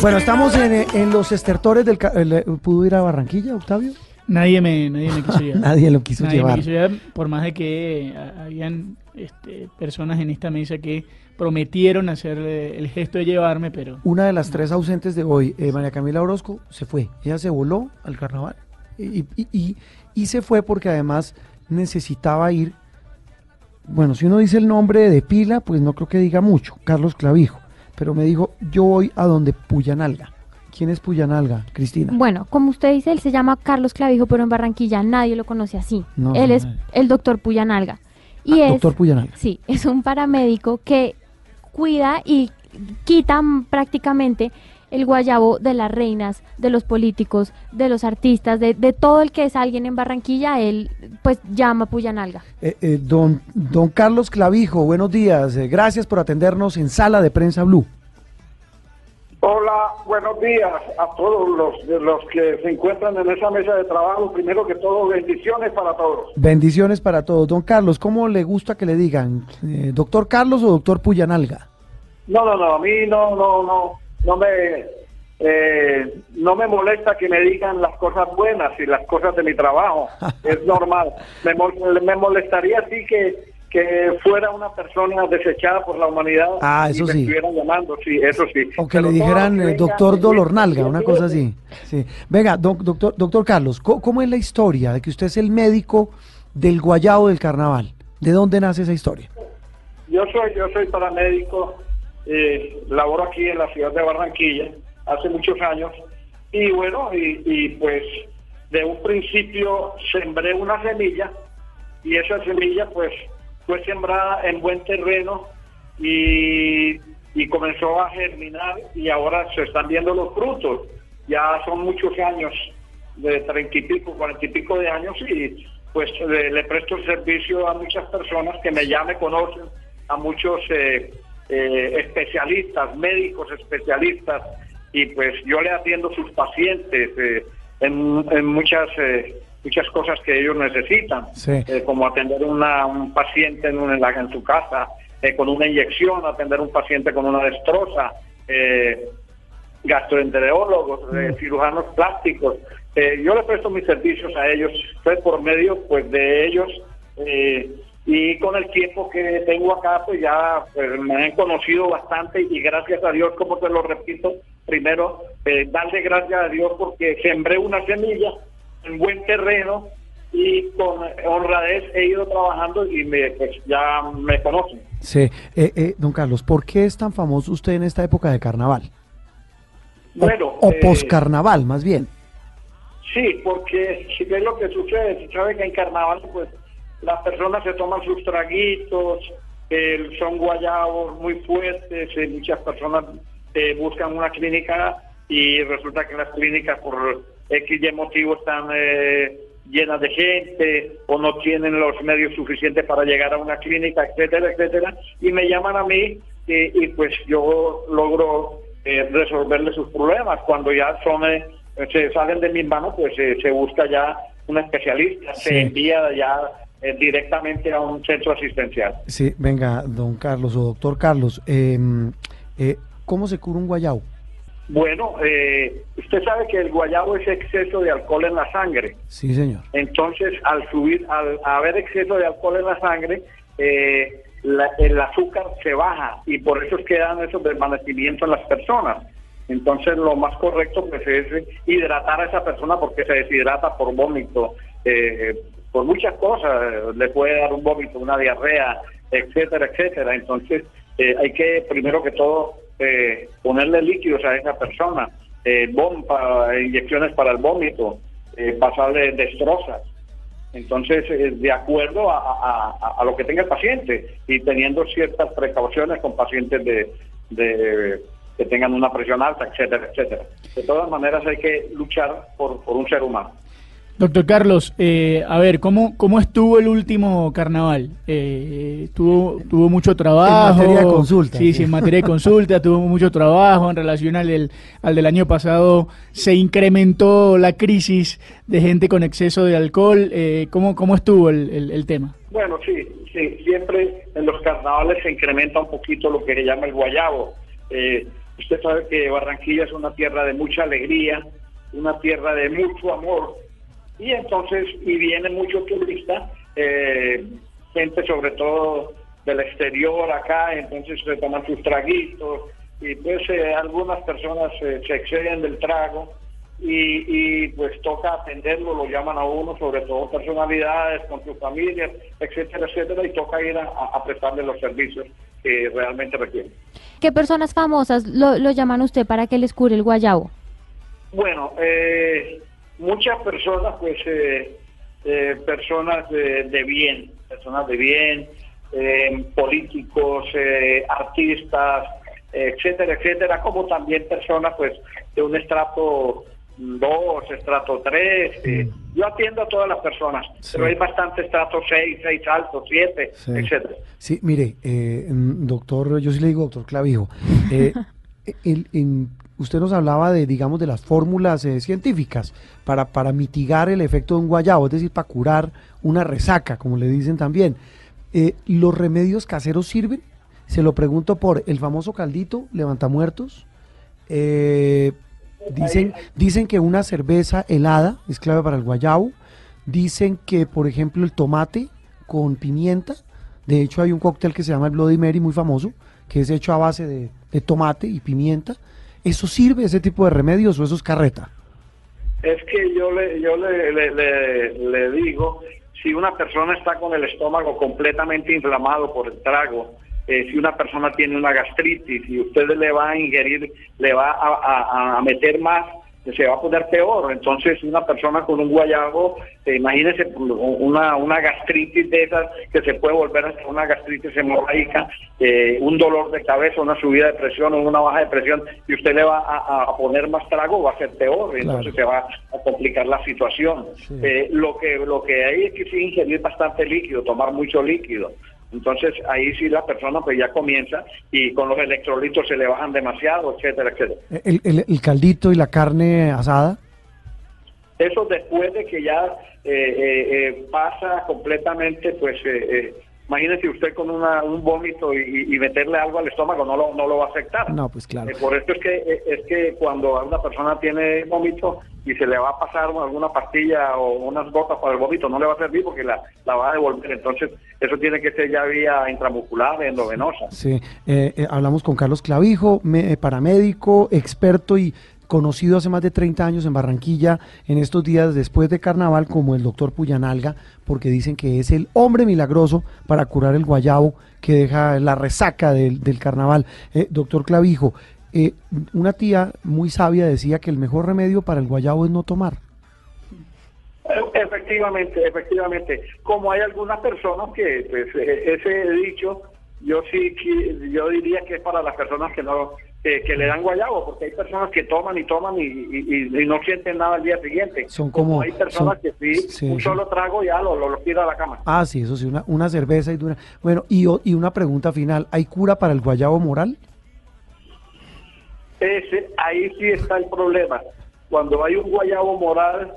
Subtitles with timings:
[0.00, 1.98] Bueno, estamos en, en los estertores del...
[1.98, 3.92] ca- el- ¿Pudo ir a Barranquilla, Octavio?
[4.28, 5.60] Nadie me, nadie me quiso llevar.
[5.62, 6.58] Nadie lo quiso Nadie me llevar.
[6.58, 11.04] quiso llevar, por más de que eh, habían este, personas en esta mesa que
[11.36, 15.54] prometieron hacer eh, el gesto de llevarme, pero Una de las tres ausentes de hoy,
[15.58, 17.08] eh, María Camila Orozco, se fue.
[17.24, 18.56] Ella se voló al carnaval
[18.98, 19.76] y, y- y-
[20.14, 21.34] y se fue porque además
[21.68, 22.72] necesitaba ir.
[23.86, 27.14] Bueno, si uno dice el nombre de pila, pues no creo que diga mucho, Carlos
[27.14, 27.58] Clavijo.
[27.98, 30.32] Pero me dijo, yo voy a donde Puyanalga.
[30.76, 32.12] ¿Quién es Puyanalga, Cristina?
[32.14, 35.76] Bueno, como usted dice, él se llama Carlos Clavijo, pero en Barranquilla nadie lo conoce
[35.78, 36.04] así.
[36.16, 37.98] No, él no, es el doctor Puyanalga.
[38.44, 39.32] Y Ah, es, Doctor Puyanalga.
[39.36, 41.16] sí, es un paramédico que
[41.72, 42.50] cuida y
[43.04, 44.52] quita prácticamente
[44.90, 49.32] el guayabo de las reinas, de los políticos, de los artistas, de, de todo el
[49.32, 50.90] que es alguien en Barranquilla, él
[51.22, 52.42] pues llama Puyanalga.
[52.62, 55.56] Eh, eh, don, don Carlos Clavijo, buenos días.
[55.56, 57.86] Eh, gracias por atendernos en Sala de Prensa Blue.
[59.40, 63.84] Hola, buenos días a todos los, de los que se encuentran en esa mesa de
[63.84, 64.32] trabajo.
[64.32, 66.32] Primero que todo, bendiciones para todos.
[66.34, 67.46] Bendiciones para todos.
[67.46, 69.46] Don Carlos, ¿cómo le gusta que le digan?
[69.64, 71.68] Eh, ¿Doctor Carlos o doctor Puyanalga?
[72.26, 73.92] No, no, no, a mí no, no, no,
[74.28, 74.84] no me,
[75.40, 79.54] eh, no me molesta que me digan las cosas buenas y las cosas de mi
[79.54, 80.08] trabajo.
[80.44, 81.12] es normal.
[81.44, 86.48] Me, mol- me molestaría sí que, que fuera una persona desechada por la humanidad.
[86.60, 87.18] Ah, y eso me sí.
[87.20, 88.68] estuvieran llamando, sí, eso sí.
[88.76, 91.54] O que Pero le dijeran eh, doctor de- Dolornalga, una cosa así.
[91.84, 92.04] Sí.
[92.28, 95.50] Venga, doc- doctor, doctor Carlos, ¿cómo, cómo es la historia de que usted es el
[95.50, 96.10] médico
[96.54, 97.92] del guayabo del carnaval?
[98.20, 99.30] ¿De dónde nace esa historia?
[100.08, 101.76] Yo soy, yo soy paramédico,
[102.28, 104.70] eh, laboro aquí en la ciudad de Barranquilla
[105.06, 105.90] hace muchos años
[106.52, 108.02] y bueno, y, pues
[108.70, 111.32] de un principio sembré una semilla
[112.04, 113.12] y esa semilla pues
[113.66, 115.46] fue sembrada en buen terreno
[115.98, 117.00] y,
[117.34, 120.82] y comenzó a germinar y ahora se están viendo los frutos.
[121.28, 122.52] Ya son muchos años,
[123.16, 127.04] de treinta y pico, cuarenta y pico de años y pues le, le presto el
[127.04, 129.64] servicio a muchas personas que me ya me conocen,
[130.08, 131.10] a muchos eh,
[131.48, 134.42] eh, especialistas, médicos especialistas
[134.92, 137.44] y pues yo le atiendo sus pacientes eh,
[137.80, 141.52] en, en muchas eh, muchas cosas que ellos necesitan, Sí.
[141.66, 144.86] eh, como atender una, un paciente en, un- en, la- en su casa
[145.20, 148.12] eh, con una inyección, atender un paciente con una destroza,
[149.84, 152.56] gastroenterólogos, eh, cirujanos plásticos.
[153.22, 154.72] Yo le presto mis servicios a ellos,
[155.04, 156.68] pues por medio pues de ellos
[157.16, 157.70] eh,
[158.10, 162.60] y con el tiempo que tengo acá pues ya pues, me han conocido bastante y
[162.60, 164.32] gracias a Dios, como te lo repito,
[164.64, 168.30] primero eh, darle gracias a Dios porque sembré una semilla
[168.84, 169.88] en buen terreno
[170.32, 174.80] y con honradez he ido trabajando y me, pues ya me conocen.
[175.00, 175.28] Sí.
[175.54, 178.82] Eh, eh, don Carlos, ¿por qué es tan famoso usted en esta época de carnaval?
[180.16, 182.08] O- Bueno, o eh, poscarnaval, más bien.
[183.12, 186.48] Sí, porque si ves lo que sucede, se sabe que en carnaval pues
[187.02, 189.20] las personas se toman sus traguitos,
[189.70, 193.04] eh, son guayabos muy fuertes, eh, muchas personas
[193.54, 194.96] eh, buscan una clínica
[195.28, 199.38] y resulta que las clínicas por X y motivo están eh,
[199.70, 204.52] llenas de gente o no tienen los medios suficientes para llegar a una clínica, etcétera,
[204.52, 210.40] etcétera, y me llaman a mí y pues yo logro eh, resolverle sus problemas.
[210.46, 211.44] Cuando ya son eh,
[211.92, 214.16] se salen de mis manos, pues se busca ya
[214.46, 215.48] un especialista, Sí.
[215.50, 216.40] se envía ya
[216.82, 218.94] eh, directamente a un centro asistencial.
[219.06, 221.78] Sí, venga, don Carlos o doctor Carlos, eh,
[222.58, 224.02] eh, ¿cómo se cura un guayabo?
[224.70, 228.96] Bueno, eh, usted sabe que el guayabo es exceso de alcohol en la sangre.
[229.06, 229.62] Sí, señor.
[229.72, 233.22] Entonces, al subir, al haber exceso de alcohol en la sangre,
[233.56, 238.98] eh, la- el azúcar se baja y por eso quedan esos desvanecimientos en las personas.
[239.48, 241.26] Entonces, lo más correcto pues, es
[241.66, 244.54] hidratar a esa persona porque se deshidrata por vómito,
[244.84, 245.34] eh,
[245.72, 246.94] por muchas cosas.
[246.96, 248.80] Le puede dar un vómito, una diarrea,
[249.10, 250.14] etcétera, etcétera.
[250.14, 250.64] Entonces,
[250.98, 255.08] eh, hay que, primero que todo, eh, ponerle líquidos a esa persona,
[255.44, 257.98] eh, bomba, inyecciones para el vómito,
[258.36, 259.82] eh, pasarle destrozas.
[260.52, 265.32] Entonces, eh, de acuerdo a, a- a- lo que tenga el paciente y teniendo ciertas
[265.34, 266.90] precauciones con pacientes de,
[267.30, 268.00] de-
[268.36, 270.22] que tengan una presión alta, etcétera, etcétera.
[270.54, 273.32] De todas maneras, hay que luchar por, por un ser humano.
[273.98, 277.90] Doctor Carlos, eh, a ver, ¿cómo, ¿cómo estuvo el último carnaval?
[278.06, 280.54] Eh, ¿tuvo, ¿Tuvo mucho trabajo?
[280.54, 281.52] materia de consulta, Sí, sí.
[281.54, 284.52] sí, en materia de consulta, tuvo mucho trabajo en relación al del,
[284.82, 285.88] al del año pasado.
[286.12, 290.10] Se incrementó la crisis de gente con exceso de alcohol.
[290.12, 292.14] Eh, ¿cómo, ¿Cómo estuvo el, el- el tema?
[292.30, 296.66] Bueno, sí, sí, siempre en los carnavales se incrementa un poquito lo que se llama
[296.66, 297.32] el guayabo.
[297.70, 298.06] Eh,
[298.38, 301.20] Usted sabe que Barranquilla es una tierra de mucha alegría,
[301.72, 303.34] una tierra de mucho amor,
[303.98, 307.24] y entonces, y viene mucho turista, eh,
[307.72, 308.92] gente sobre todo
[309.24, 312.42] del exterior acá, entonces se toman sus traguitos,
[312.80, 316.12] y pues eh, algunas personas eh, se exceden del trago,
[316.60, 321.92] y, y, pues toca atenderlo, lo llaman a uno, sobre todo personalidades con sus familias,
[322.18, 325.06] etcétera, etcétera, y toca ir a, a prestarle los servicios
[325.44, 326.52] que realmente requieren.
[327.00, 330.32] ¿Qué personas famosas lo, lo llaman usted para que les cure el guayabo?
[331.12, 332.42] Bueno, eh,
[332.78, 334.56] muchas personas, pues, eh,
[335.04, 338.28] eh, personas de, de, bien, personas de bien,
[338.72, 341.86] eh, políticos, eh, artistas,
[342.32, 344.72] etcétera, etcétera, como también personas, pues,
[345.14, 346.24] de un estrato
[346.58, 348.40] 2, estrato 3.
[348.44, 350.52] Eh, yo atiendo a todas las personas, Sí.
[350.56, 353.32] pero hay bastante estrato 6, 6 altos, 7, Sí.
[353.34, 353.74] etcétera.
[353.96, 357.08] Sí, mire, eh, mm, doctor, yo sí le digo doctor Clavijo,
[357.52, 357.72] eh,
[358.44, 363.68] el- en- usted nos hablaba de, digamos, de las fórmulas eh, científicas para, para mitigar
[363.68, 367.56] el efecto de un guayabo, es decir, para curar una resaca, como le dicen también.
[368.12, 370.02] Eh, ¿Los remedios caseros sirven?
[370.46, 373.46] Se lo pregunto por el famoso caldito, levantamuertos.
[374.08, 374.92] Eh,
[375.54, 379.12] dicen, dicen que una cerveza helada es clave para el guayabo.
[379.66, 381.68] Dicen que, por ejemplo, el tomate
[382.06, 382.94] con pimienta.
[383.46, 385.72] De hecho, hay un cóctel que se llama el Bloody Mary, muy famoso,
[386.08, 388.56] que es hecho a base de, de tomate y pimienta.
[389.04, 391.30] ¿Eso sirve, ese tipo de remedios, o eso es carreta?
[392.22, 393.72] Es que yo le, yo le,
[394.52, 395.40] le, digo,
[395.82, 399.76] si una persona está con el estómago completamente inflamado por el trago,
[400.08, 404.16] eh, si una persona tiene una gastritis y usted le va a ingerir, le va
[404.20, 405.64] a meter más,
[406.12, 407.12] se va a poner peor.
[407.12, 412.74] Entonces, una persona con un guayabo, eh, imagínese una, una gastritis de esas que se
[412.74, 414.88] puede volver hasta una gastritis hemorrágica,
[415.20, 418.74] eh, un dolor de cabeza, una subida de presión o una baja de presión, y
[418.74, 421.84] usted le va a, a poner más trago, va a ser peor, y entonces se
[421.84, 423.66] va a complicar la situación.
[423.76, 423.94] Sí.
[424.02, 428.12] Eh, lo que lo que hay es que sí ingerir bastante líquido, tomar mucho líquido.
[428.52, 432.72] Entonces ahí sí la persona pues ya comienza y con los electrolitos se le bajan
[432.72, 434.00] demasiado, etcétera, etcétera.
[434.24, 436.58] El, el- el caldito y la carne asada.
[437.78, 439.04] Eso después de que ya
[439.44, 442.74] eh, eh, eh, pasa completamente, pues eh, eh,
[443.08, 446.86] imagínese usted con una, un vómito y, y meterle algo al estómago, no lo, no
[446.86, 447.50] lo va a afectar.
[447.50, 448.10] No, pues claro.
[448.10, 452.06] Eh, por eso es que eh, es que cuando una persona tiene vómito y se
[452.06, 455.32] le va a pasar alguna pastilla o unas gotas para el vómito, no le va
[455.32, 456.90] a servir porque la, la va a devolver.
[456.90, 460.30] Entonces, eso tiene que ser ya vía intramuscular, endovenosa.
[460.30, 464.74] Sí, eh, eh, hablamos con Carlos Clavijo, me- paramédico, experto y
[465.08, 469.34] conocido hace más de 30 años en Barranquilla, en estos días después de carnaval, como
[469.34, 474.34] el doctor Puyanalga, porque dicen que es el hombre milagroso para curar el guayabo que
[474.34, 476.46] deja la resaca del, del carnaval.
[476.74, 477.74] Eh, doctor Clavijo,
[478.12, 478.32] eh,
[478.72, 482.34] una tía muy sabia decía que el mejor remedio para el guayabo es no tomar.
[484.14, 485.80] Efectivamente, efectivamente.
[486.02, 489.22] Como hay algunas personas que pues, eh, ese dicho,
[489.62, 490.14] yo sí
[490.70, 494.04] yo diría que es para las personas que no que, que le dan guayabo, porque
[494.06, 497.18] hay personas que toman y toman y, y- y- y no sienten nada al día
[497.20, 497.68] siguiente.
[497.68, 500.78] Son como- hay personas son- que sí, sí, un solo trago ya lo, lo, lo
[500.78, 501.40] tira a la cama.
[501.44, 503.16] Ah, sí, eso sí, una, una cerveza y dura.
[503.42, 506.56] Bueno, y, y una pregunta final, ¿hay cura para el guayabo moral?
[508.60, 510.60] Ese, ahí sí está el problema.
[511.10, 512.74] Cuando hay un guayabo moral,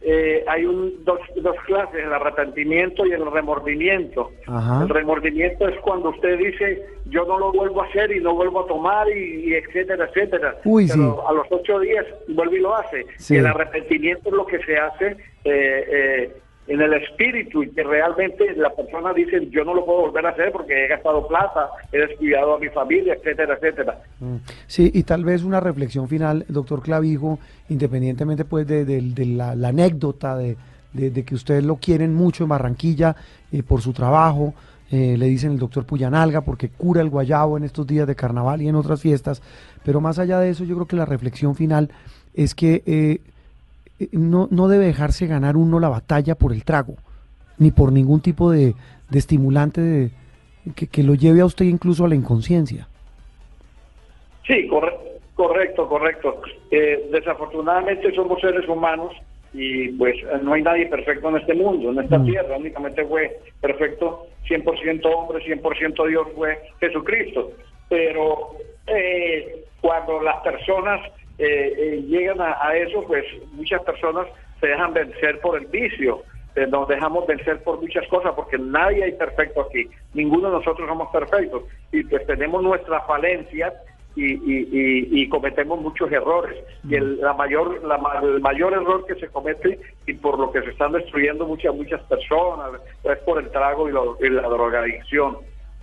[0.00, 4.30] eh, hay un, dos, dos clases, el arrepentimiento y el remordimiento.
[4.46, 4.82] Ajá.
[4.82, 8.60] El remordimiento es cuando usted dice, yo no lo vuelvo a hacer y no vuelvo
[8.60, 10.56] a tomar y, y etcétera, etcétera.
[10.64, 11.20] Uy, Pero sí.
[11.28, 13.06] a los ocho días vuelve y lo hace.
[13.16, 13.34] Sí.
[13.34, 16.32] Y el arrepentimiento es lo que se hace eh, eh,
[16.68, 20.30] en el espíritu y que realmente la persona dice, yo no lo puedo volver a
[20.30, 23.98] hacer porque he gastado plata, he descuidado a mi familia, etcétera, etcétera.
[24.20, 27.38] Mm, Sí, y tal vez una reflexión final, doctor Clavijo,
[27.70, 30.56] independientemente pues de, de- la, anécdota de,
[30.92, 33.16] de- que ustedes lo quieren mucho en Barranquilla
[33.50, 34.52] eh, por su trabajo,
[34.90, 38.60] eh, le dicen el doctor Puyanalga porque cura el guayabo en estos días de carnaval
[38.62, 39.42] y en otras fiestas,
[39.84, 41.90] pero más allá de eso yo creo que la reflexión final
[42.34, 43.20] es que eh,
[44.12, 46.94] no, no debe dejarse ganar uno la batalla por el trago,
[47.58, 48.74] ni por ningún tipo de,
[49.10, 50.10] de estimulante de-
[50.76, 52.86] que, que lo lleve a usted incluso a la inconsciencia.
[54.46, 54.96] Sí, corre-
[55.34, 56.40] correcto, correcto.
[56.70, 59.12] Eh, desafortunadamente somos seres humanos
[59.52, 62.24] y pues eh, no hay nadie perfecto en este mundo, en esta Mm.
[62.26, 62.56] tierra.
[62.58, 67.52] Únicamente fue perfecto 100% hombre, 100% Dios fue Jesucristo.
[67.88, 68.52] Pero
[68.86, 71.00] eh, cuando las personas
[71.38, 74.26] eh, eh, llegan a, eso, pues muchas personas
[74.60, 76.22] se dejan vencer por el vicio.
[76.56, 80.88] eh, nos dejamos vencer por muchas cosas porque nadie hay perfecto aquí, ninguno de nosotros
[80.88, 83.72] somos perfectos y pues tenemos nuestras falencias
[84.16, 86.56] y, y, y, cometemos muchos errores.
[86.88, 89.78] Y el, la mayor, la, el mayor error que se comete
[90.08, 93.92] y por lo que se están destruyendo muchas, muchas personas es por el trago y,
[94.30, 95.36] la drogadicción.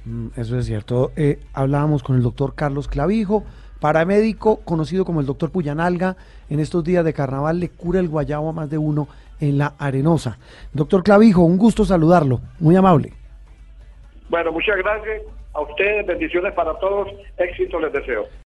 [0.03, 1.11] Mm, eso es cierto.
[1.15, 3.45] Eh, hablábamos con el doctor Carlos Clavijo,
[3.79, 6.15] paramédico conocido como el doctor Puyanalga.
[6.49, 9.07] En estos días de carnaval le cura el guayabo a más de uno
[9.39, 10.37] en la arenosa.
[10.73, 12.41] Doctor Clavijo, un gusto saludarlo.
[12.59, 13.13] Muy amable.
[14.29, 15.21] Bueno, muchas gracias
[15.53, 18.25] a ustedes, bendiciones para todos, éxito les deseo.